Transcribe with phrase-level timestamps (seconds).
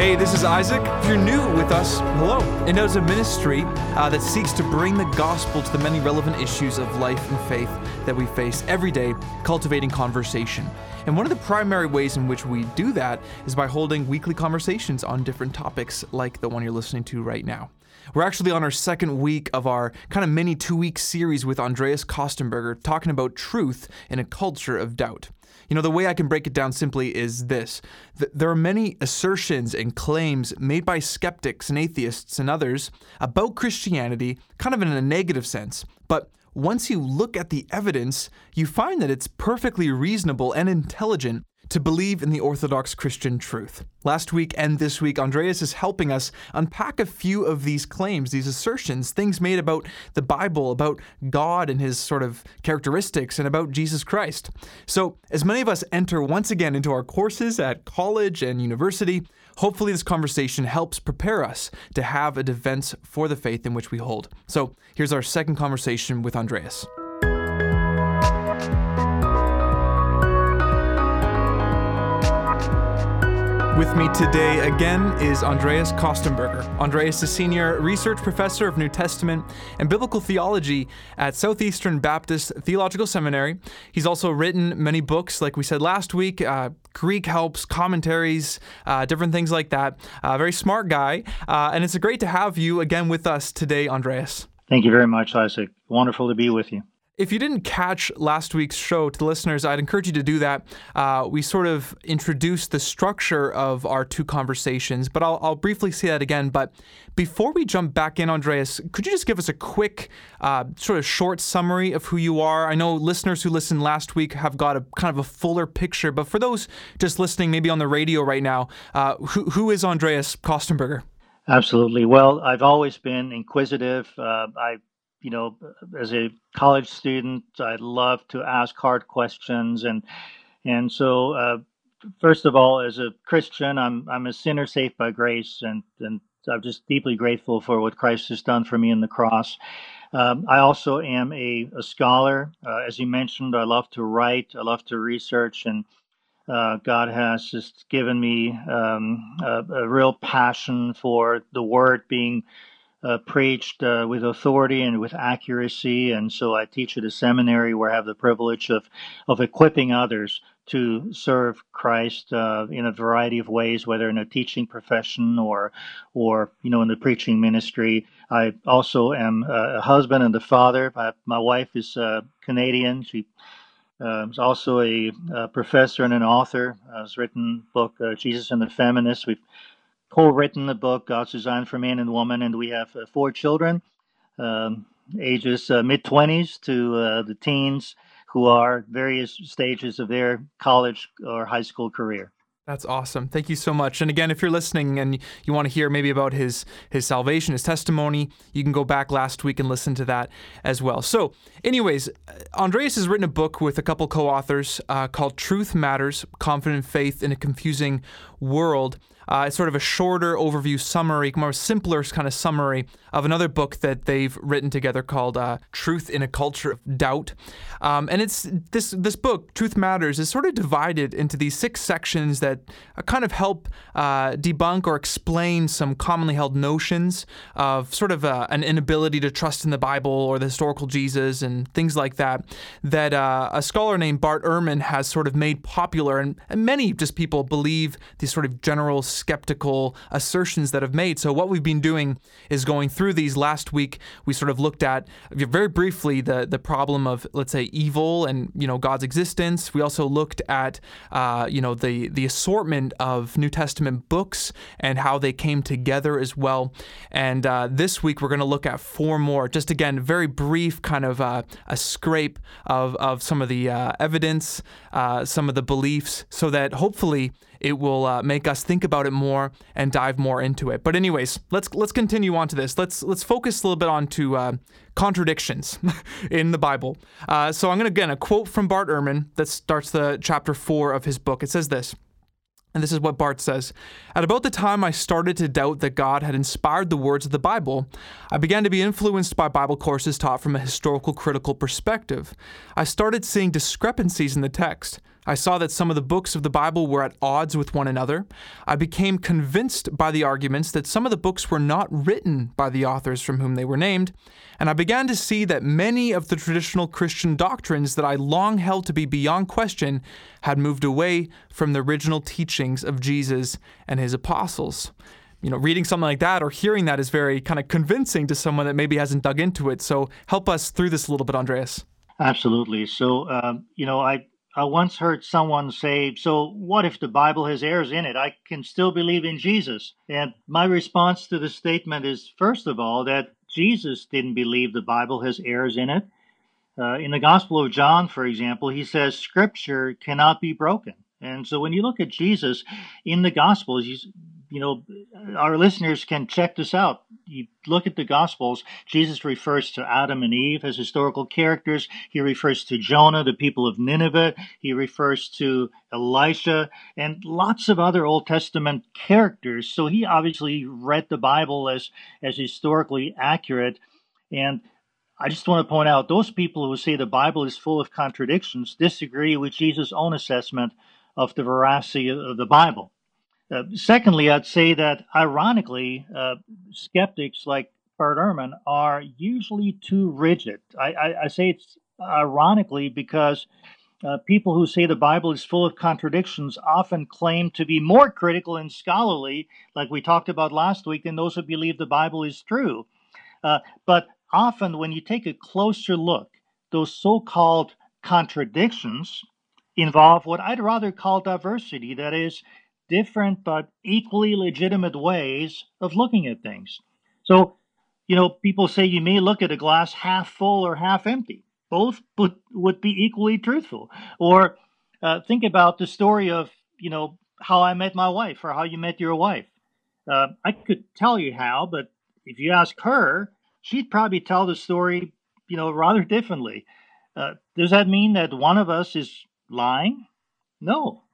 [0.00, 0.80] Hey, this is Isaac.
[0.82, 2.40] If you're new with us, hello.
[2.64, 6.40] And is a ministry uh, that seeks to bring the gospel to the many relevant
[6.40, 7.68] issues of life and faith
[8.06, 9.12] that we face every day,
[9.44, 10.66] cultivating conversation.
[11.04, 14.32] And one of the primary ways in which we do that is by holding weekly
[14.32, 17.68] conversations on different topics like the one you're listening to right now.
[18.14, 21.60] We're actually on our second week of our kind of mini two week series with
[21.60, 25.30] Andreas Kostenberger talking about truth in a culture of doubt.
[25.68, 27.80] You know, the way I can break it down simply is this
[28.16, 32.90] there are many assertions and claims made by skeptics and atheists and others
[33.20, 38.28] about Christianity, kind of in a negative sense, but once you look at the evidence,
[38.56, 43.84] you find that it's perfectly reasonable and intelligent to believe in the Orthodox Christian truth.
[44.04, 48.32] Last week and this week, Andreas is helping us unpack a few of these claims,
[48.32, 53.46] these assertions, things made about the Bible, about God and his sort of characteristics, and
[53.46, 54.50] about Jesus Christ.
[54.86, 59.22] So, as many of us enter once again into our courses at college and university,
[59.58, 63.92] hopefully this conversation helps prepare us to have a defense for the faith in which
[63.92, 64.28] we hold.
[64.48, 66.84] So, here's our second conversation with Andreas.
[73.78, 76.66] With me today again is Andreas Kostenberger.
[76.78, 79.44] Andreas is senior research professor of New Testament
[79.78, 83.58] and biblical theology at Southeastern Baptist Theological Seminary.
[83.92, 89.06] He's also written many books, like we said last week, uh, Greek helps, commentaries, uh,
[89.06, 89.98] different things like that.
[90.22, 93.88] Uh, very smart guy, uh, and it's great to have you again with us today,
[93.88, 94.46] Andreas.
[94.68, 95.70] Thank you very much, Isaac.
[95.88, 96.82] Wonderful to be with you.
[97.20, 100.38] If you didn't catch last week's show to the listeners, I'd encourage you to do
[100.38, 100.66] that.
[100.94, 105.92] Uh, we sort of introduced the structure of our two conversations, but I'll, I'll, briefly
[105.92, 106.48] say that again.
[106.48, 106.72] But
[107.16, 110.08] before we jump back in, Andreas, could you just give us a quick,
[110.40, 112.70] uh, sort of short summary of who you are?
[112.70, 116.12] I know listeners who listened last week have got a kind of a fuller picture,
[116.12, 119.84] but for those just listening, maybe on the radio right now, uh, who, who is
[119.84, 121.02] Andreas Kostenberger?
[121.46, 122.06] Absolutely.
[122.06, 124.08] Well, I've always been inquisitive.
[124.16, 124.76] Uh, I
[125.20, 125.56] you know,
[125.98, 130.02] as a college student, I love to ask hard questions, and
[130.64, 131.58] and so uh,
[132.20, 136.20] first of all, as a Christian, I'm I'm a sinner saved by grace, and and
[136.48, 139.58] I'm just deeply grateful for what Christ has done for me in the cross.
[140.12, 142.50] Um, I also am a, a scholar.
[142.66, 145.84] Uh, as you mentioned, I love to write, I love to research, and
[146.48, 152.42] uh, God has just given me um, a, a, real passion for the Word being
[153.02, 156.12] uh, preached uh, with authority and with accuracy.
[156.12, 158.88] And so I teach at a seminary where I have the privilege of,
[159.28, 164.24] of equipping others to serve Christ uh, in a variety of ways, whether in a
[164.24, 165.72] teaching profession or,
[166.14, 168.06] or you know, in the preaching ministry.
[168.30, 170.92] I also am a husband and a father.
[170.94, 173.02] I, my wife is uh, Canadian.
[173.02, 173.26] She
[174.00, 176.76] uh, is also a, a, professor and an author.
[176.94, 179.26] has written book uh, Jesus and the Feminists.
[179.26, 179.38] We've
[180.10, 183.80] co-written the book God's Design for Man and Woman, and we have uh, four children,
[184.38, 184.86] um,
[185.20, 187.96] ages uh, mid twenties to uh, the teens,
[188.32, 192.32] who are various stages of their college or high school career.
[192.66, 193.26] That's awesome.
[193.26, 194.00] Thank you so much.
[194.00, 197.50] And again, if you're listening and you want to hear maybe about his his salvation,
[197.50, 200.30] his testimony, you can go back last week and listen to that
[200.62, 201.02] as well.
[201.02, 201.32] So,
[201.64, 202.08] anyways,
[202.54, 207.24] Andreas has written a book with a couple co-authors uh, called "Truth Matters: Confident Faith
[207.24, 208.02] in a Confusing
[208.38, 208.98] World."
[209.30, 213.48] Uh, it's sort of a shorter overview summary, more simpler kind of summary of another
[213.48, 217.34] book that they've written together called uh, "Truth in a Culture of Doubt."
[217.80, 221.80] Um, and it's this this book, "Truth Matters," is sort of divided into these six
[221.80, 222.60] sections that
[222.96, 228.24] uh, kind of help uh, debunk or explain some commonly held notions of sort of
[228.24, 232.16] uh, an inability to trust in the Bible or the historical Jesus and things like
[232.16, 232.44] that.
[232.82, 236.92] That uh, a scholar named Bart Ehrman has sort of made popular, and, and many
[236.92, 241.18] just people believe these sort of general skeptical assertions that have made.
[241.18, 242.18] So what we've been doing
[242.48, 243.36] is going through these.
[243.36, 247.64] Last week we sort of looked at very briefly the the problem of let's say
[247.84, 249.74] evil and you know God's existence.
[249.74, 250.80] We also looked at
[251.12, 256.18] uh, you know the the assortment of New Testament books and how they came together
[256.18, 256.72] as well.
[257.10, 259.48] And uh, this week we're going to look at four more.
[259.48, 263.92] Just again, very brief kind of uh, a scrape of of some of the uh,
[264.00, 264.62] evidence,
[264.92, 269.06] uh, some of the beliefs, so that hopefully it will uh, make us think about
[269.06, 270.82] it more and dive more into it.
[270.82, 272.78] But anyways, let's let's continue on to this.
[272.78, 274.52] Let's let's focus a little bit on to uh,
[274.94, 275.78] contradictions
[276.30, 276.96] in the Bible.
[277.28, 280.92] Uh, so I'm to again a quote from Bart Ehrman that starts the chapter four
[280.92, 281.42] of his book.
[281.42, 281.94] It says this.
[282.72, 283.72] And this is what Bart says.
[284.14, 287.32] At about the time I started to doubt that God had inspired the words of
[287.32, 287.88] the Bible,
[288.30, 292.32] I began to be influenced by Bible courses taught from a historical critical perspective.
[292.76, 295.00] I started seeing discrepancies in the text.
[295.30, 297.86] I saw that some of the books of the Bible were at odds with one
[297.86, 298.26] another.
[298.66, 302.68] I became convinced by the arguments that some of the books were not written by
[302.68, 304.12] the authors from whom they were named,
[304.58, 308.58] and I began to see that many of the traditional Christian doctrines that I long
[308.58, 310.02] held to be beyond question
[310.40, 313.56] had moved away from the original teachings of Jesus
[313.86, 314.90] and his apostles.
[315.42, 318.34] You know, reading something like that or hearing that is very kind of convincing to
[318.34, 319.80] someone that maybe hasn't dug into it.
[319.80, 321.84] So help us through this a little bit, Andreas.
[322.18, 322.84] Absolutely.
[322.84, 327.46] So, um, you know, I I once heard someone say, So what if the Bible
[327.46, 328.16] has errors in it?
[328.16, 329.94] I can still believe in Jesus.
[330.08, 334.82] And my response to the statement is first of all, that Jesus didn't believe the
[334.82, 336.04] Bible has errors in it.
[336.78, 340.94] Uh, in the Gospel of John, for example, he says Scripture cannot be broken.
[341.20, 342.64] And so when you look at Jesus
[343.04, 343.86] in the Gospels,
[344.50, 344.82] you know,
[345.36, 347.02] our listeners can check this out.
[347.24, 351.88] You look at the Gospels, Jesus refers to Adam and Eve as historical characters.
[352.10, 354.34] He refers to Jonah, the people of Nineveh.
[354.58, 359.68] He refers to Elisha and lots of other Old Testament characters.
[359.68, 363.78] So he obviously read the Bible as, as historically accurate.
[364.32, 364.62] And
[365.16, 367.92] I just want to point out those people who say the Bible is full of
[367.92, 370.72] contradictions disagree with Jesus' own assessment
[371.16, 372.90] of the veracity of the Bible.
[373.50, 376.36] Uh, secondly, I'd say that ironically, uh,
[376.72, 380.60] skeptics like Bart Ehrman are usually too rigid.
[380.78, 383.46] I, I, I say it's ironically because
[384.04, 388.10] uh, people who say the Bible is full of contradictions often claim to be more
[388.10, 392.22] critical and scholarly, like we talked about last week, than those who believe the Bible
[392.24, 392.86] is true.
[393.42, 396.30] Uh, but often, when you take a closer look,
[396.70, 399.22] those so called contradictions
[399.76, 401.94] involve what I'd rather call diversity.
[401.94, 402.42] That is,
[402.90, 406.80] different but equally legitimate ways of looking at things.
[407.24, 407.56] So,
[408.06, 411.44] you know, people say you may look at a glass half full or half empty.
[411.70, 413.88] Both would, be equally truthful.
[414.18, 414.56] Or
[415.02, 418.64] uh, think about the story of, you know, how I met my wife or how
[418.64, 419.46] you met your wife.
[420.10, 421.92] Uh, I could tell you how, but
[422.26, 423.30] if you ask her,
[423.62, 425.12] she'd probably tell the story,
[425.48, 426.66] you know, rather differently.
[427.16, 430.06] Uh, does that mean that one of us is lying?
[430.60, 431.04] No.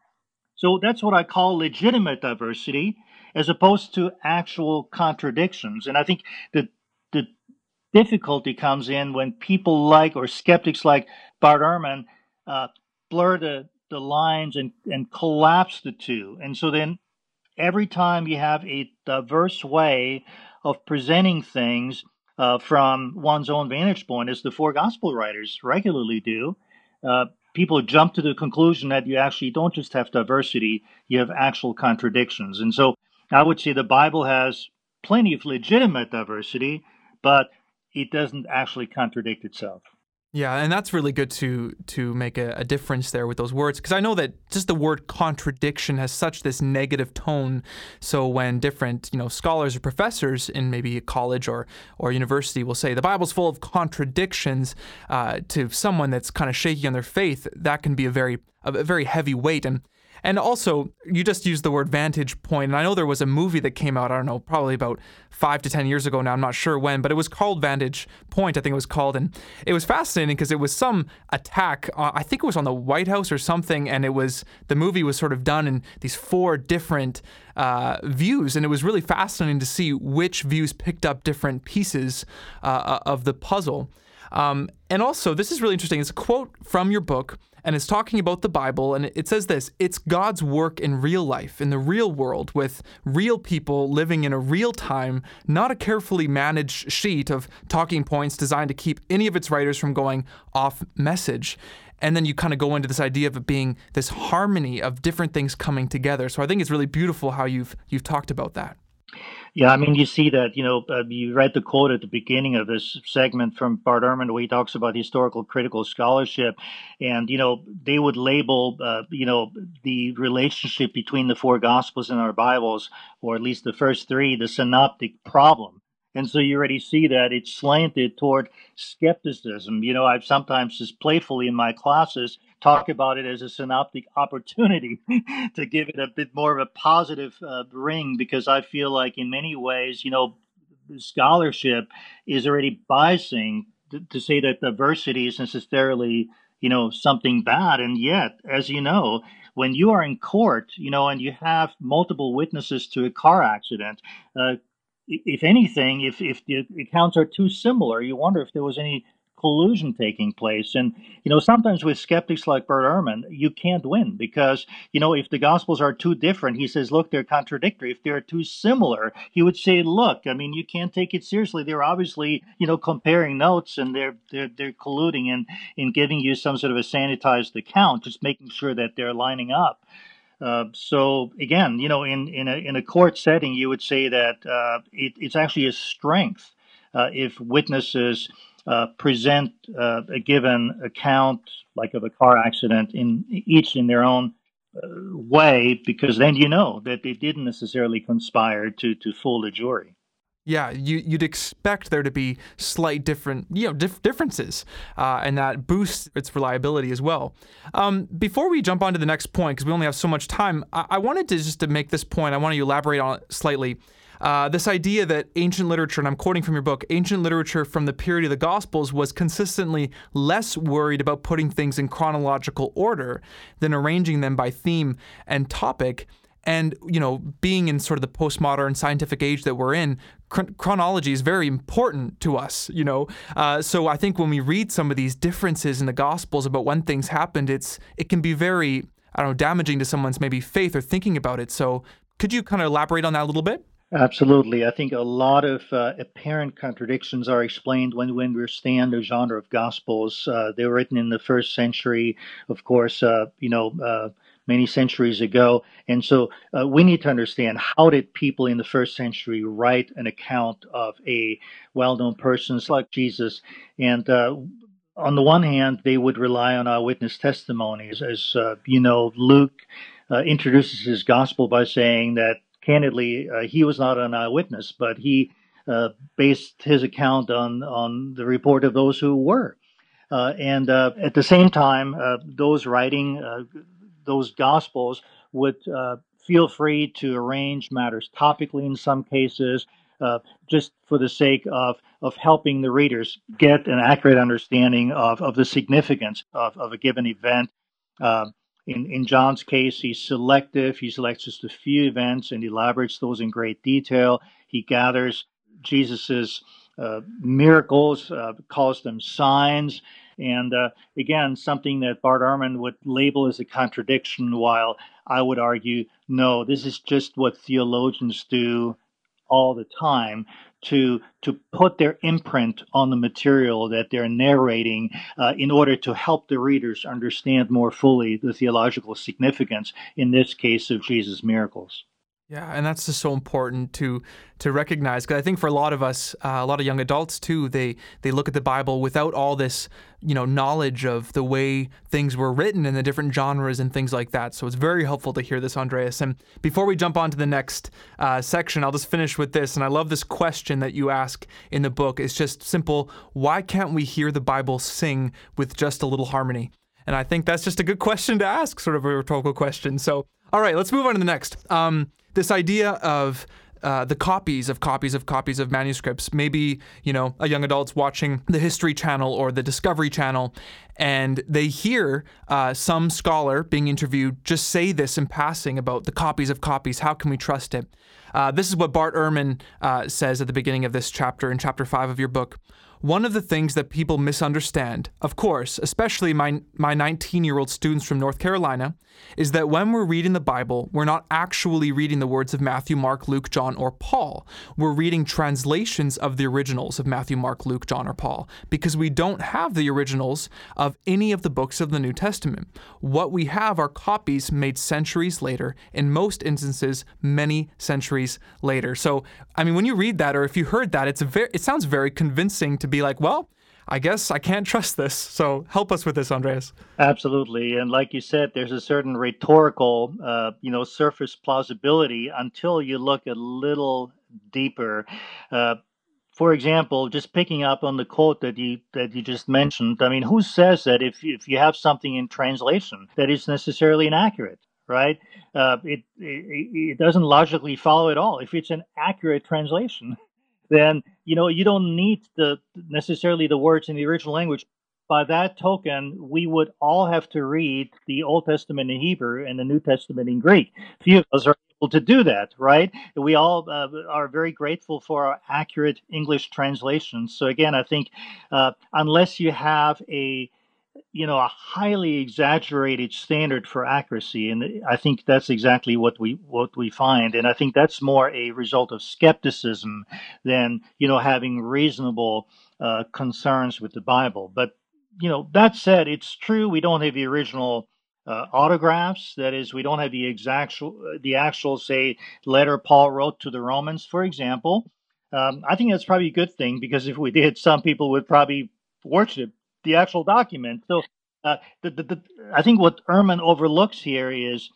[0.57, 2.97] So that's what I call legitimate diversity
[3.35, 5.87] as opposed to actual contradictions.
[5.87, 6.23] And I think
[6.53, 6.69] the
[7.13, 7.27] the
[7.93, 11.07] difficulty comes in when people like or skeptics like
[11.41, 12.05] Bart Ehrman
[12.47, 12.69] uh,
[13.11, 16.39] blur the, the lines and, and collapse the two.
[16.43, 16.99] And so then
[17.59, 20.25] every time you have a diverse way
[20.65, 22.05] of presenting things
[22.39, 26.57] uh, from one's own vantage point, as the four gospel writers regularly do,
[27.09, 27.27] uh,
[27.57, 31.73] people jump to the conclusion that you actually don't just have diversity, you have actual
[31.73, 32.61] contradictions.
[32.61, 32.95] And so
[33.31, 34.69] I would say the Bible has
[35.03, 36.85] plenty of legitimate diversity,
[37.23, 37.49] but
[37.95, 39.83] it doesn't actually contradict itself.
[40.33, 43.79] Yeah, and that's really good to to make a, a difference there with those words
[43.79, 47.63] because I know that just the word contradiction has such this negative tone.
[48.01, 51.67] So when different you know scholars or professors in maybe a college or
[51.99, 54.75] or university will say the Bible's full of contradictions
[55.09, 58.39] uh, to someone that's kind of shaky on their faith, that can be a very
[58.63, 59.81] a very heavy weight and
[60.23, 63.27] and also, you just used the word vantage point, and I know there was a
[63.27, 64.99] movie that came out, I don't know, probably about
[65.31, 68.09] five to 10 years ago now, I'm not sure when, but it was called Vantage
[68.31, 69.17] Point, I think it was called.
[69.17, 72.65] And it was fascinating because it was some attack, uh, I think it was on
[72.65, 75.83] the White House or something, and it was, the movie was sort of done in
[76.01, 77.21] these four different
[77.57, 82.27] uh, views, and it was really fascinating to see which views picked up different pieces
[82.63, 83.91] uh, uh of the puzzle.
[84.33, 86.01] Um, and also, this is really interesting.
[86.01, 88.95] It's a quote from your book and it's talking about the Bible.
[88.95, 92.83] And it says this it's God's work in real life, in the real world, with
[93.05, 98.37] real people living in a real time, not a carefully managed sheet of talking points
[98.37, 101.59] designed to keep any of its writers from going off message.
[101.99, 105.03] And then you kind of go into this idea of it being this harmony of
[105.03, 106.29] different things coming together.
[106.29, 108.77] So I think it's really beautiful how you've you've talked about that.
[109.57, 112.09] Yeah, I mean, you see that, you know, uh, you read the quote at the
[112.09, 116.57] beginning of this segment from Bart Ehrman where he talks about historical critical scholarship.
[117.01, 122.11] And, you know, they would label, uh, you know, the relationship between the four Gospels
[122.11, 122.91] in our Bibles,
[123.23, 125.83] or at least the first three, the synoptic problem.
[126.15, 129.85] And so you already see that it's slanted toward skepticism.
[129.85, 134.05] You know, I've sometimes just playfully in my classes talk about it as a synoptic
[134.17, 135.01] opportunity
[135.55, 139.19] to give it a bit more of a positive uh, ring because I feel like
[139.19, 140.37] in many ways, you know,
[140.97, 141.89] scholarship
[142.27, 146.29] is already biasing to, to say that diversity is necessarily
[146.61, 147.81] you know something bad.
[147.81, 149.23] And yet as you know
[149.57, 153.43] when you are in court you know and you have multiple witnesses to a car
[153.43, 154.01] accident
[154.39, 154.55] uh,
[155.09, 159.05] if anything if if the accounts are too similar you wonder if there was any
[159.47, 160.75] collusion taking place.
[160.75, 165.15] And, you know, sometimes with skeptics like Bart Ehrman, you can't win because, you know,
[165.15, 167.93] if the Gospels are too different, he says, look, they're contradictory.
[167.93, 171.63] If they're too similar, he would say, look, I mean, you can't take it seriously.
[171.63, 176.35] They're obviously, you know, comparing notes and they're, they're, they're colluding in, in giving you
[176.35, 179.85] some sort of a sanitized account, just making sure that they're lining up.
[180.41, 184.09] Uh, so again, you know, in, in a in a court setting, you would say
[184.09, 186.53] that uh, it, it's actually a strength
[186.93, 188.29] uh, if witnesses
[188.67, 191.41] uh, present uh, a given account,
[191.75, 194.35] like of a car accident, in each in their own
[194.77, 199.51] uh, way, because then you know that they didn't necessarily conspire to to fool the
[199.51, 199.97] jury.
[200.49, 204.65] Yeah, you, would expect there to be slight different, you know, dif- differences,
[204.97, 207.35] uh, and that boosts its reliability as well.
[207.75, 210.29] Um, before we jump on to the next point, because we only have so much
[210.29, 212.33] time, I-, I wanted to just to make this point.
[212.33, 213.77] I want to elaborate on it slightly.
[214.21, 217.87] Uh, this idea that ancient literature, and I'm quoting from your book, ancient literature from
[217.87, 223.23] the period of the Gospels was consistently less worried about putting things in chronological order
[223.61, 224.97] than arranging them by theme
[225.27, 226.07] and topic.
[226.45, 231.13] And, you know, being in sort of the postmodern scientific age that we're in, chronology
[231.13, 233.09] is very important to us, you know.
[233.35, 236.65] Uh, so I think when we read some of these differences in the Gospels about
[236.65, 240.41] when things happened, it's it can be very, I don't know, damaging to someone's maybe
[240.41, 241.51] faith or thinking about it.
[241.51, 241.83] So
[242.21, 243.67] could you kind of elaborate on that a little bit?
[243.93, 244.67] Absolutely.
[244.67, 249.39] I think a lot of uh, apparent contradictions are explained when we understand the genre
[249.39, 250.27] of Gospels.
[250.27, 252.17] Uh, they were written in the first century,
[252.49, 254.09] of course, uh, you know, uh,
[254.49, 255.63] many centuries ago.
[255.87, 259.93] And so uh, we need to understand how did people in the first century write
[259.95, 261.39] an account of a
[261.73, 263.41] well-known person like Jesus.
[263.79, 264.35] And uh,
[264.97, 268.03] on the one hand, they would rely on eyewitness testimonies.
[268.03, 268.35] As
[268.67, 269.63] you know, Luke
[270.11, 275.31] introduces his gospel by saying that candidly, uh, he was not an eyewitness, but he
[275.69, 279.57] uh, based his account on on the report of those who were.
[280.11, 283.45] Uh, and uh, at the same time, uh, those writing uh,
[284.05, 285.57] those gospels would
[286.19, 289.67] feel free to arrange matters topically in some cases,
[290.49, 295.35] just for the sake of of helping the readers get an accurate understanding of, of
[295.35, 297.51] the significance of, of a given event.
[298.67, 300.79] In, in John's case, he's selective.
[300.79, 304.21] He selects just a few events and elaborates those in great detail.
[304.49, 305.27] He gathers
[305.63, 306.43] Jesus's
[306.79, 309.81] uh, miracles, uh, calls them signs,
[310.19, 315.39] and uh, again, something that Bart Ehrman would label as a contradiction, while I would
[315.39, 318.77] argue, no, this is just what theologians do
[319.29, 320.27] all the time
[320.67, 325.95] to to put their imprint on the material that they're narrating uh, in order to
[325.95, 331.85] help the readers understand more fully the theological significance in this case of Jesus' miracles.
[332.29, 334.03] Yeah, and that's just so important to
[334.41, 336.81] to recognize because I think for a lot of us, uh, a lot of young
[336.81, 339.69] adults too, they they look at the Bible without all this,
[340.01, 343.93] you know, knowledge of the way things were written and the different genres and things
[343.93, 344.35] like that.
[344.35, 346.01] So it's very helpful to hear this, Andreas.
[346.01, 349.55] And before we jump on to the next uh, section, I'll just finish with this.
[349.55, 352.01] And I love this question that you ask in the book.
[352.01, 356.51] It's just simple: Why can't we hear the Bible sing with just a little harmony?
[356.89, 359.79] And I think that's just a good question to ask, sort of a rhetorical question.
[359.79, 361.37] So, all right, let's move on to the next.
[361.53, 363.27] Um, this idea of
[363.63, 366.13] uh, the copies of copies of copies of manuscripts.
[366.13, 370.35] Maybe, you know, a young adult's watching the History Channel or the Discovery Channel,
[370.77, 375.93] and they hear uh, some scholar being interviewed just say this in passing about the
[375.93, 376.81] copies of copies.
[376.81, 377.67] How can we trust it?
[378.15, 381.39] Uh, this is what Bart Ehrman uh, says at the beginning of this chapter, in
[381.39, 382.39] chapter five of your book.
[382.81, 387.99] One of the things that people misunderstand, of course, especially my my 19-year-old students from
[387.99, 388.75] North Carolina,
[389.17, 392.77] is that when we're reading the Bible, we're not actually reading the words of Matthew,
[392.77, 394.27] Mark, Luke, John, or Paul.
[394.57, 398.91] We're reading translations of the originals of Matthew, Mark, Luke, John, or Paul because we
[398.91, 402.49] don't have the originals of any of the books of the New Testament.
[402.81, 408.75] What we have are copies made centuries later, in most instances many centuries later.
[408.75, 409.05] So,
[409.35, 411.43] I mean, when you read that or if you heard that, it's a very it
[411.43, 413.29] sounds very convincing to be be like, well,
[413.69, 414.95] I guess I can't trust this.
[414.95, 416.53] So help us with this, Andreas.
[416.79, 422.63] Absolutely, and like you said, there's a certain rhetorical, uh, you know, surface plausibility until
[422.63, 423.93] you look a little
[424.33, 424.87] deeper.
[425.33, 425.57] Uh,
[426.13, 429.89] for example, just picking up on the quote that you that you just mentioned, I
[429.89, 434.39] mean, who says that if if you have something in translation that is necessarily inaccurate,
[434.69, 434.99] right?
[435.35, 438.21] Uh, it, it it doesn't logically follow at all.
[438.21, 439.97] If it's an accurate translation,
[440.51, 442.39] then you know you don't need the
[442.69, 444.47] necessarily the words in the original language.
[444.89, 449.37] By that token, we would all have to read the Old Testament in Hebrew and
[449.37, 450.53] the New Testament in Greek.
[450.81, 452.71] Few of us are able to do that, right?
[452.95, 457.17] We all uh, are very grateful for our accurate English translations.
[457.19, 457.91] So again, I think
[458.31, 460.31] uh, unless you have a
[460.97, 466.19] you know a highly exaggerated standard for accuracy and i think that's exactly what we
[466.27, 469.85] what we find and i think that's more a result of skepticism
[470.25, 472.29] than you know having reasonable
[472.61, 474.51] uh, concerns with the bible but
[475.01, 477.69] you know that said it's true we don't have the original
[478.07, 479.15] uh, autographs.
[479.17, 480.63] That is, we don't have the exact,
[481.03, 484.71] the actual, say, letter Paul wrote to the Romans, for example.
[485.13, 488.07] Um, I think that's probably a good thing because if we did, some people would
[488.07, 488.51] probably
[488.85, 489.33] worship
[489.67, 490.65] the actual document.
[490.69, 490.83] So,
[491.25, 494.51] uh, the, the, the, I think what Ehrman overlooks here is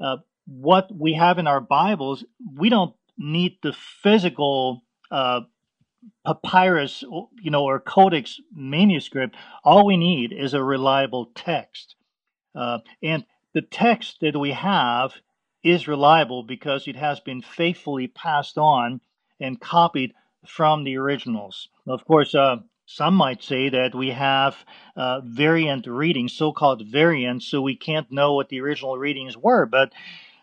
[0.00, 2.24] uh, what we have in our Bibles.
[2.56, 5.40] We don't need the physical uh,
[6.24, 9.36] papyrus, you know, or codex manuscript.
[9.64, 11.96] All we need is a reliable text.
[12.54, 15.14] Uh, and the text that we have
[15.62, 19.00] is reliable because it has been faithfully passed on
[19.40, 20.12] and copied
[20.46, 21.68] from the originals.
[21.86, 24.56] Of course, uh, some might say that we have
[24.96, 29.66] uh, variant readings, so called variants, so we can't know what the original readings were.
[29.66, 29.92] But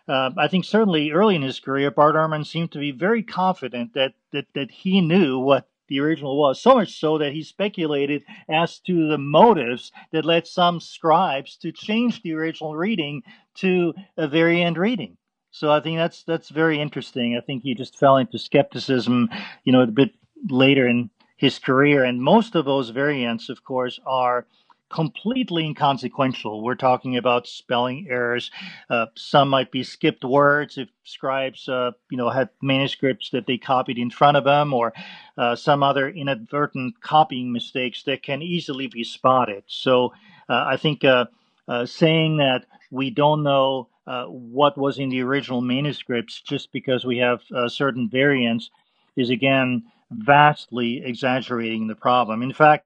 [0.08, 3.94] uh, I think certainly early in his career, Bart Ehrman seemed to be very confident
[3.94, 6.62] that, that, that he knew what the original was.
[6.62, 11.72] So much so that he speculated as to the motives that led some scribes to
[11.72, 13.24] change the original reading
[13.56, 15.18] to a variant reading.
[15.52, 17.36] So I think that's that's very interesting.
[17.38, 19.30] I think he just fell into skepticism,
[19.66, 20.12] you know, a bit
[20.50, 21.10] later in
[21.42, 24.46] his career, and most of those variants, of course, are
[24.90, 26.64] completely inconsequential.
[26.64, 28.52] We're talking about spelling errors.
[28.88, 33.58] Uh, some might be skipped words if scribes, uh, you know, had manuscripts that they
[33.58, 34.94] copied in front of them, or
[35.36, 39.64] uh, some other inadvertent copying mistakes that can easily be spotted.
[39.66, 40.14] So
[40.48, 41.26] uh, I think uh,
[41.68, 43.88] uh, saying that we don't know
[44.28, 48.70] what was in the original manuscripts just because we have certain variants
[49.16, 52.44] is again vastly exaggerating the problem.
[52.44, 52.86] In fact,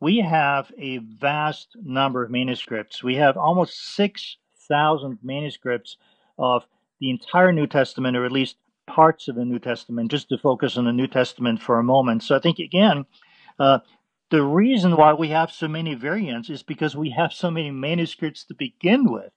[0.00, 3.02] we have a vast number of manuscripts.
[3.02, 5.96] We have almost 6,000 manuscripts
[6.38, 6.64] of
[7.00, 10.76] the entire New Testament, or at least parts of the New Testament, just to focus
[10.76, 12.22] on the New Testament for a moment.
[12.22, 13.06] So I think, again,
[13.58, 13.80] uh,
[14.30, 18.44] the reason why we have so many variants is because we have so many manuscripts
[18.44, 19.32] to begin with.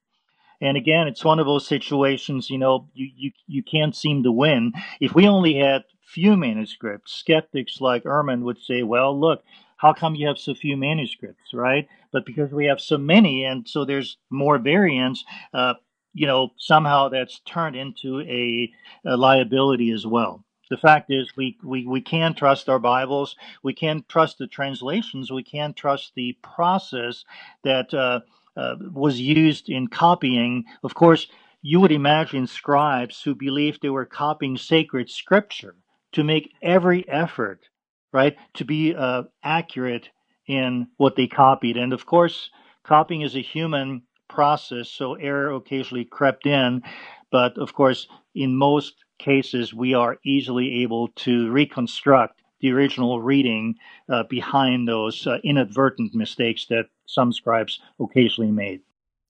[0.62, 4.32] And again, it's one of those situations, you know, you, you, you can't seem to
[4.32, 4.74] win.
[5.00, 9.44] If we only had few manuscripts, skeptics like Ehrman would say, well, look,
[9.78, 11.88] how come you have so few manuscripts, right?
[12.14, 15.74] But because we have so many, and so there's more variants, uh,
[16.14, 18.72] you know, somehow that's turned into a,
[19.06, 20.44] a, liability as well.
[20.70, 25.32] The fact is, we, we, we can trust our Bibles, we can trust the translations,
[25.32, 27.26] we can trust the process
[27.64, 28.20] that uh,
[28.58, 30.66] uh, was used in copying.
[30.84, 31.28] Of course,
[31.62, 35.76] you would imagine scribes who believed they were copying sacred scripture
[36.14, 37.68] to make every effort
[38.14, 40.10] right, to be uh, accurate
[40.48, 41.78] in what they copied.
[41.78, 42.50] And of course,
[42.84, 46.82] copying is a human process, so error occasionally crept in.
[47.32, 53.76] But of course, in most cases, we are easily able to reconstruct the original reading
[54.10, 58.82] uh, behind those uh, inadvertent mistakes that some scribes occasionally made.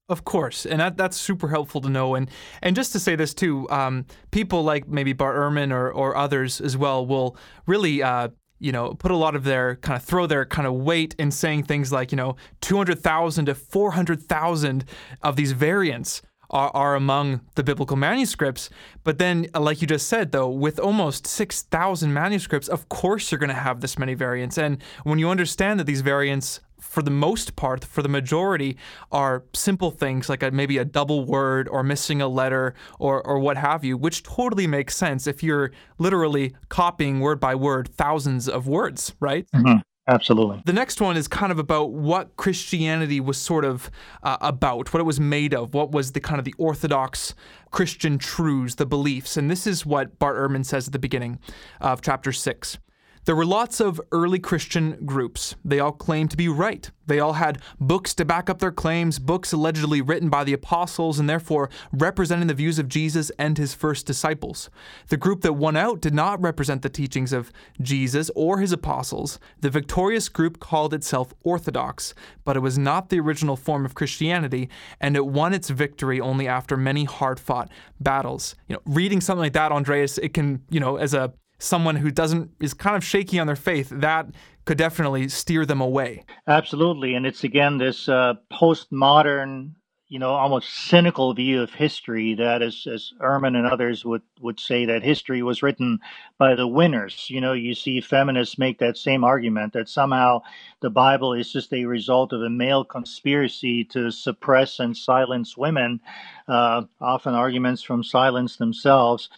[0.08, 2.14] Of course, and that, that's super helpful to know.
[2.14, 2.28] And
[2.60, 6.60] and just to say this too, um, people like maybe Bart Ehrman or, or others
[6.60, 8.28] as well will really uh,
[8.62, 11.32] you know, put a lot of their kind of throw their kind of weight in
[11.32, 14.84] saying things like, you know, 200,000 to 400,000
[15.20, 18.70] of these variants are, are among the biblical manuscripts.
[19.04, 23.38] But then, uh, like you just said, though, with almost 6,000 manuscripts, of course you're
[23.38, 24.58] going to have this many variants.
[24.58, 26.60] And when you understand that these variants
[26.92, 28.76] for the most part, for the majority,
[29.10, 33.38] are simple things like a, maybe a double word or missing a letter or, or
[33.38, 38.46] what have you, which totally makes sense if you're literally copying word by word thousands
[38.48, 39.46] of words, right?
[39.54, 39.78] Mm-hmm.
[40.08, 40.62] Absolutely.
[40.66, 43.90] The next one is kind of about what Christianity was sort of
[44.24, 47.34] uh, about, what it was made of, what was the kind of the orthodox
[47.70, 49.36] Christian truths, the beliefs.
[49.36, 51.38] And this is what Bart Ehrman says at the beginning
[51.80, 52.78] of chapter six.
[53.24, 55.54] There were lots of early Christian groups.
[55.64, 56.90] They all claimed to be right.
[57.06, 61.18] They all had books to back up their claims, books allegedly written by the apostles
[61.18, 64.70] and therefore representing the views of Jesus and his first disciples.
[65.08, 69.38] The group that won out did not represent the teachings of Jesus or his apostles.
[69.60, 74.68] The victorious group called itself Orthodox, but it was not the original form of Christianity,
[75.00, 78.54] and it won its victory only after many hard-fought battles.
[78.68, 81.32] You know, reading something like that, Andreas, it can, you know, as a
[81.62, 84.26] someone who doesn't is kind of shaky on their faith, that
[84.64, 86.24] could definitely steer them away.
[86.46, 89.72] Absolutely, and it's again this uh, postmodern,
[90.08, 94.84] you know, almost cynical view of history that, as as and others would would say,
[94.86, 96.00] that history was written
[96.36, 97.26] by the winners.
[97.30, 100.42] You know, you see feminists make that same argument that somehow
[100.80, 106.00] the Bible is just a result of a male conspiracy to suppress and silence women.
[106.46, 109.30] Uh, often arguments from silence themselves.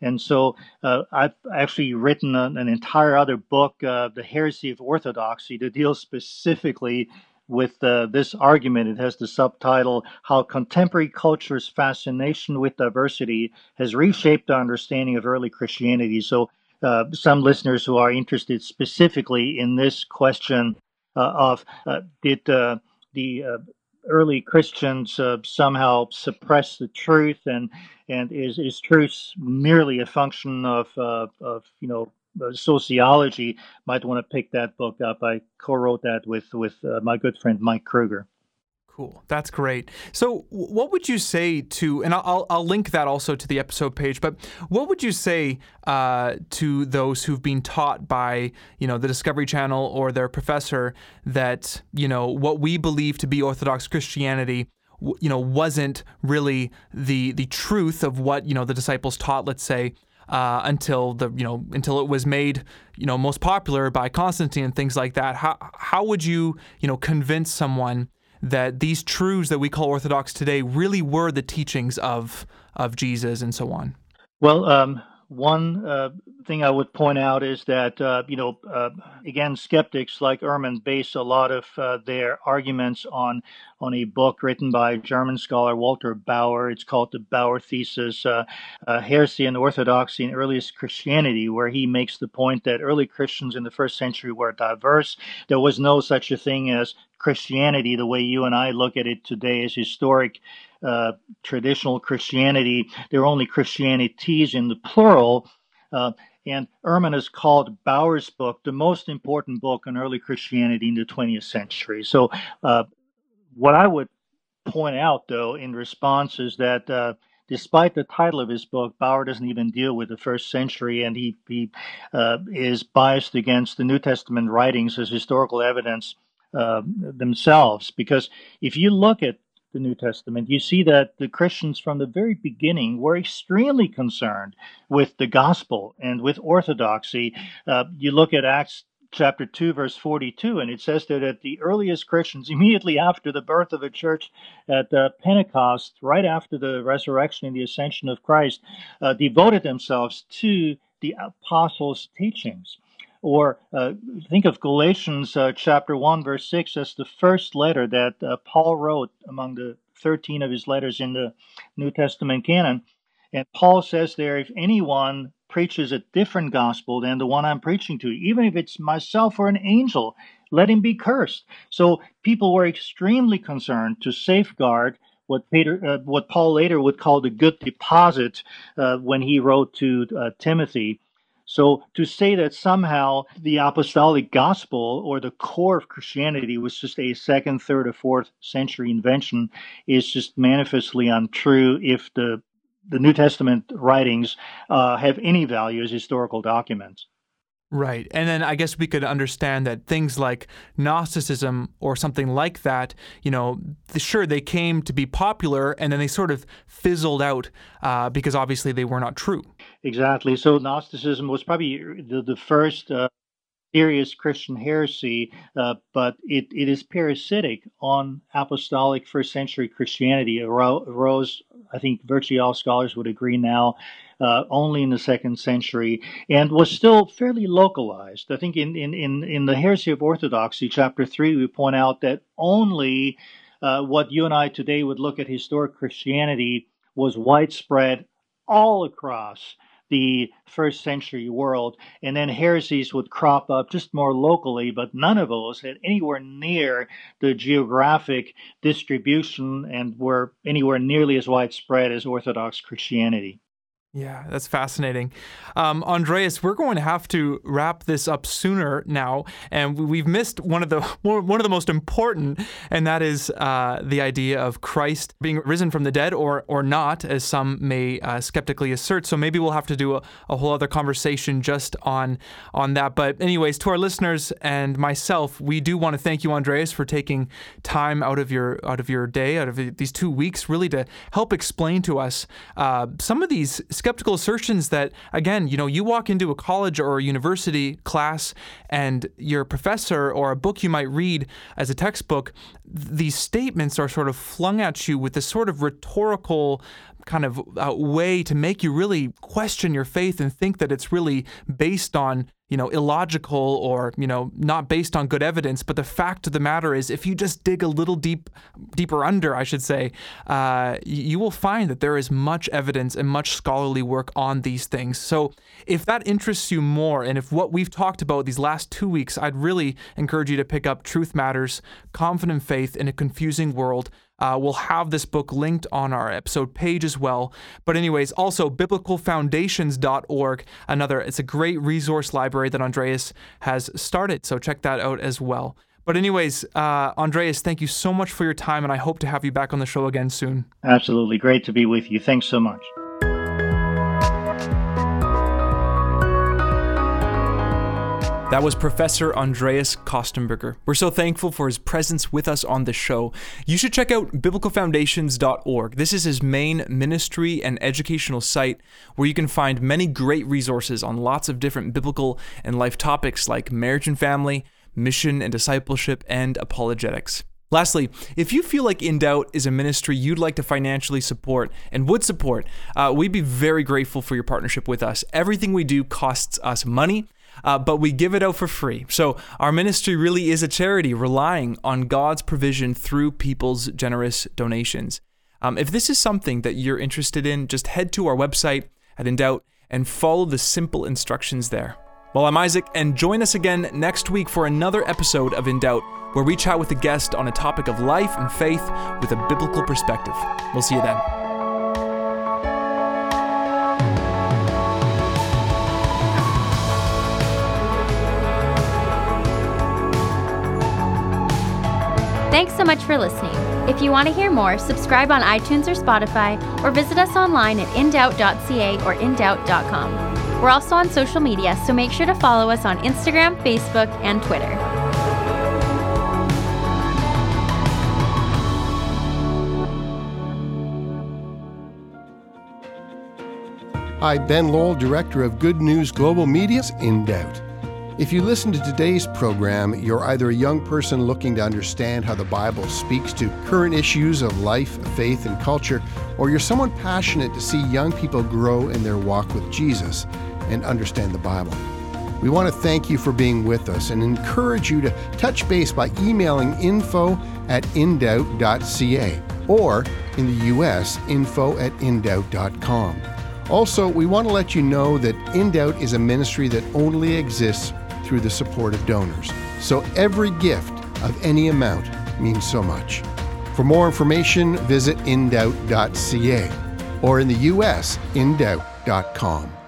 [0.00, 4.80] And so uh, I've actually written an, an entire other book, uh, The Heresy of
[4.80, 7.08] Orthodoxy, to deal specifically
[7.48, 8.88] with uh, this argument.
[8.88, 15.26] It has the subtitle How Contemporary Culture's Fascination with Diversity Has Reshaped Our Understanding of
[15.26, 16.20] Early Christianity.
[16.20, 16.50] So,
[16.82, 20.76] uh, some listeners who are interested specifically in this question
[21.14, 22.80] uh, of uh, did the
[24.08, 27.70] early Christians uh, somehow suppress the truth, and
[28.08, 33.56] and is is truth merely a function of uh, of you know uh, sociology?
[33.86, 35.22] Might want to pick that book up.
[35.22, 38.26] I co-wrote that with with uh, my good friend Mike Kruger.
[39.00, 39.24] Cool.
[39.28, 39.90] That's great.
[40.12, 43.96] So, what would you say to, and I'll, I'll link that also to the episode
[43.96, 44.36] page, but
[44.68, 49.46] what would you say uh, to those who've been taught by, you know, the Discovery
[49.46, 50.92] Channel or their professor
[51.24, 54.66] that, you know, what we believe to be Orthodox Christianity,
[55.00, 59.62] you know, wasn't really the the truth of what, you know, the disciples taught, let's
[59.62, 59.94] say,
[60.30, 62.64] uh, until the you know until it was made
[62.96, 65.36] you know most popular by Constantine and things like that.
[65.36, 68.08] How how would you you know convince someone
[68.42, 73.42] that these truths that we call orthodox today really were the teachings of of Jesus
[73.42, 73.96] and so on?
[74.40, 76.10] Well, um, one uh,
[76.44, 78.90] thing I would point out is that, uh, you know, uh,
[79.24, 83.42] again, skeptics like Ehrman base a lot of uh, their arguments on
[83.80, 86.68] on a book written by German scholar Walter Bauer.
[86.68, 88.44] It's called the Bauer Thesis, uh,
[88.88, 93.54] uh, Heresy and Orthodoxy in Earliest Christianity, where he makes the point that early Christians
[93.54, 95.16] in the first century were diverse.
[95.46, 99.06] There was no such a thing as Christianity the way you and I look at
[99.06, 100.40] it today as historic
[100.82, 102.88] uh, traditional Christianity.
[103.10, 105.48] There are only Christianities in the plural.
[105.92, 106.12] Uh,
[106.46, 111.04] and Ehrman has called Bauer's book the most important book on early Christianity in the
[111.04, 112.02] 20th century.
[112.02, 112.30] So,
[112.62, 112.84] uh,
[113.54, 114.08] what I would
[114.64, 117.14] point out, though, in response is that uh,
[117.48, 121.14] despite the title of his book, Bauer doesn't even deal with the first century, and
[121.14, 121.70] he, he
[122.14, 126.14] uh, is biased against the New Testament writings as historical evidence
[126.54, 127.90] uh, themselves.
[127.90, 129.38] Because if you look at
[129.72, 134.56] the New Testament, you see that the Christians from the very beginning were extremely concerned
[134.88, 137.34] with the gospel and with orthodoxy.
[137.66, 142.06] Uh, you look at Acts chapter 2 verse 42 and it says that the earliest
[142.06, 144.30] christians immediately after the birth of the church
[144.68, 148.60] at uh, pentecost right after the resurrection and the ascension of christ
[149.02, 152.78] uh, devoted themselves to the apostles teachings
[153.22, 153.92] or uh,
[154.28, 158.76] think of Galatians uh, chapter 1, verse 6 as the first letter that uh, Paul
[158.76, 161.34] wrote among the 13 of his letters in the
[161.76, 162.82] New Testament canon.
[163.32, 167.98] And Paul says there, if anyone preaches a different gospel than the one I'm preaching
[168.00, 170.16] to, even if it's myself or an angel,
[170.50, 171.44] let him be cursed.
[171.68, 177.20] So people were extremely concerned to safeguard what Peter, uh, what Paul later would call
[177.20, 178.42] the good deposit
[178.76, 181.00] uh, when he wrote to uh, Timothy.
[181.50, 186.96] So to say that somehow the apostolic gospel or the core of Christianity was just
[187.00, 189.50] a second, third, or fourth century invention
[189.84, 192.40] is just manifestly untrue if the
[192.88, 194.36] the New Testament writings
[194.68, 197.06] uh, have any value as historical documents.
[197.72, 198.08] Right.
[198.10, 202.94] And then I guess we could understand that things like Gnosticism or something like that,
[203.22, 203.60] you know,
[203.96, 207.50] sure, they came to be popular and then they sort of fizzled out
[207.82, 209.44] uh, because obviously they were not true.
[209.84, 210.34] Exactly.
[210.34, 213.08] So Gnosticism was probably the, the first uh,
[213.72, 220.40] serious Christian heresy, uh, but it, it is parasitic on apostolic first century Christianity.
[220.40, 221.40] It arose,
[221.72, 223.76] I think virtually all scholars would agree now,
[224.20, 228.30] uh, only in the second century and was still fairly localized.
[228.30, 232.02] I think in, in, in, in the Heresy of Orthodoxy, chapter 3, we point out
[232.02, 233.16] that only
[233.62, 238.04] uh, what you and I today would look at historic Christianity was widespread
[238.46, 239.56] all across
[239.90, 241.76] the first century world.
[242.02, 246.20] And then heresies would crop up just more locally, but none of those had anywhere
[246.20, 246.88] near
[247.20, 253.40] the geographic distribution and were anywhere nearly as widespread as Orthodox Christianity.
[253.92, 255.10] Yeah, that's fascinating.
[255.56, 260.38] Um, Andreas, we're going to have to wrap this up sooner now, and we've missed
[260.38, 262.38] one of the one of the most important,
[262.70, 266.62] and that is uh, the idea of Christ being risen from the dead, or or
[266.62, 269.06] not, as some may uh, skeptically assert.
[269.06, 272.18] So maybe we'll have to do a, a, whole other conversation just on
[272.54, 272.94] on that.
[272.94, 276.84] But anyways, to our listeners and myself, we do want to thank you, Andreas, for
[276.84, 277.28] taking
[277.64, 280.86] time out of your out of your day, out of these two weeks, really to
[281.10, 285.82] help explain to us uh, some of these skeptical assertions that, again, you know, you
[285.82, 288.34] walk into a college or a university class
[288.68, 292.34] and your professor or a book you might read as a textbook,
[292.66, 296.60] these statements are sort of flung at you with this sort of rhetorical
[297.06, 300.92] kind of uh, way to make you really question your faith and think that it's
[300.92, 301.24] really
[301.56, 305.62] based on you know illogical or you know not based on good evidence.
[305.62, 308.28] But the fact of the matter is if you just dig a little deep
[308.76, 309.92] deeper under i should say
[310.26, 314.66] uh, you will find that there is much evidence and much scholarly work on these
[314.66, 314.98] things.
[314.98, 315.32] So
[315.66, 319.16] if that interests you more and if what we've talked about these last two weeks
[319.18, 323.90] i'd really encourage you to pick up truth matters confident faith in a confusing world
[324.20, 327.32] uh, we'll have this book linked on our episode page as well.
[327.64, 334.26] But, anyways, also biblicalfoundations.org, another, it's a great resource library that Andreas has started.
[334.26, 335.56] So, check that out as well.
[335.84, 339.06] But, anyways, uh, Andreas, thank you so much for your time, and I hope to
[339.06, 340.44] have you back on the show again soon.
[340.62, 341.18] Absolutely.
[341.18, 341.98] Great to be with you.
[341.98, 342.62] Thanks so much.
[348.30, 350.54] That was Professor Andreas Kostenberger.
[350.64, 353.12] We're so thankful for his presence with us on the show.
[353.44, 355.74] You should check out biblicalfoundations.org.
[355.74, 358.60] This is his main ministry and educational site
[358.94, 363.28] where you can find many great resources on lots of different biblical and life topics
[363.28, 364.44] like marriage and family,
[364.76, 367.24] mission and discipleship, and apologetics.
[367.50, 371.50] Lastly, if you feel like In Doubt is a ministry you'd like to financially support
[371.72, 375.02] and would support, uh, we'd be very grateful for your partnership with us.
[375.12, 377.08] Everything we do costs us money
[377.44, 378.86] uh, but we give it out for free.
[378.88, 385.00] So our ministry really is a charity relying on God's provision through people's generous donations.
[385.42, 388.64] Um, if this is something that you're interested in, just head to our website
[388.98, 391.76] at In Doubt and follow the simple instructions there.
[392.12, 395.82] Well, I'm Isaac, and join us again next week for another episode of In Doubt,
[396.14, 398.62] where we chat with a guest on a topic of life and faith
[399.00, 400.14] with a biblical perspective.
[400.52, 401.19] We'll see you then.
[412.30, 413.34] Thanks so much for listening.
[413.68, 417.58] If you want to hear more, subscribe on iTunes or Spotify, or visit us online
[417.58, 420.40] at indoubt.ca or indoubt.com.
[420.40, 424.22] We're also on social media, so make sure to follow us on Instagram, Facebook, and
[424.22, 424.56] Twitter.
[434.00, 437.49] Hi, Ben Lowell, Director of Good News Global Media's In Doubt.
[438.00, 442.14] If you listen to today's program, you're either a young person looking to understand how
[442.14, 445.82] the Bible speaks to current issues of life, faith, and culture,
[446.16, 450.06] or you're someone passionate to see young people grow in their walk with Jesus
[450.48, 451.52] and understand the Bible.
[452.22, 455.70] We want to thank you for being with us and encourage you to touch base
[455.70, 459.84] by emailing info at indoubt.ca or
[460.16, 462.98] in the U.S., info at indoubt.com.
[463.50, 467.16] Also, we want to let you know that In Doubt is a ministry that only
[467.16, 467.74] exists
[468.10, 469.32] through the support of donors.
[469.60, 470.72] So every gift
[471.04, 471.88] of any amount
[472.20, 473.02] means so much.
[473.54, 476.50] For more information, visit indoubt.ca
[477.02, 479.59] or in the US, indoubt.com.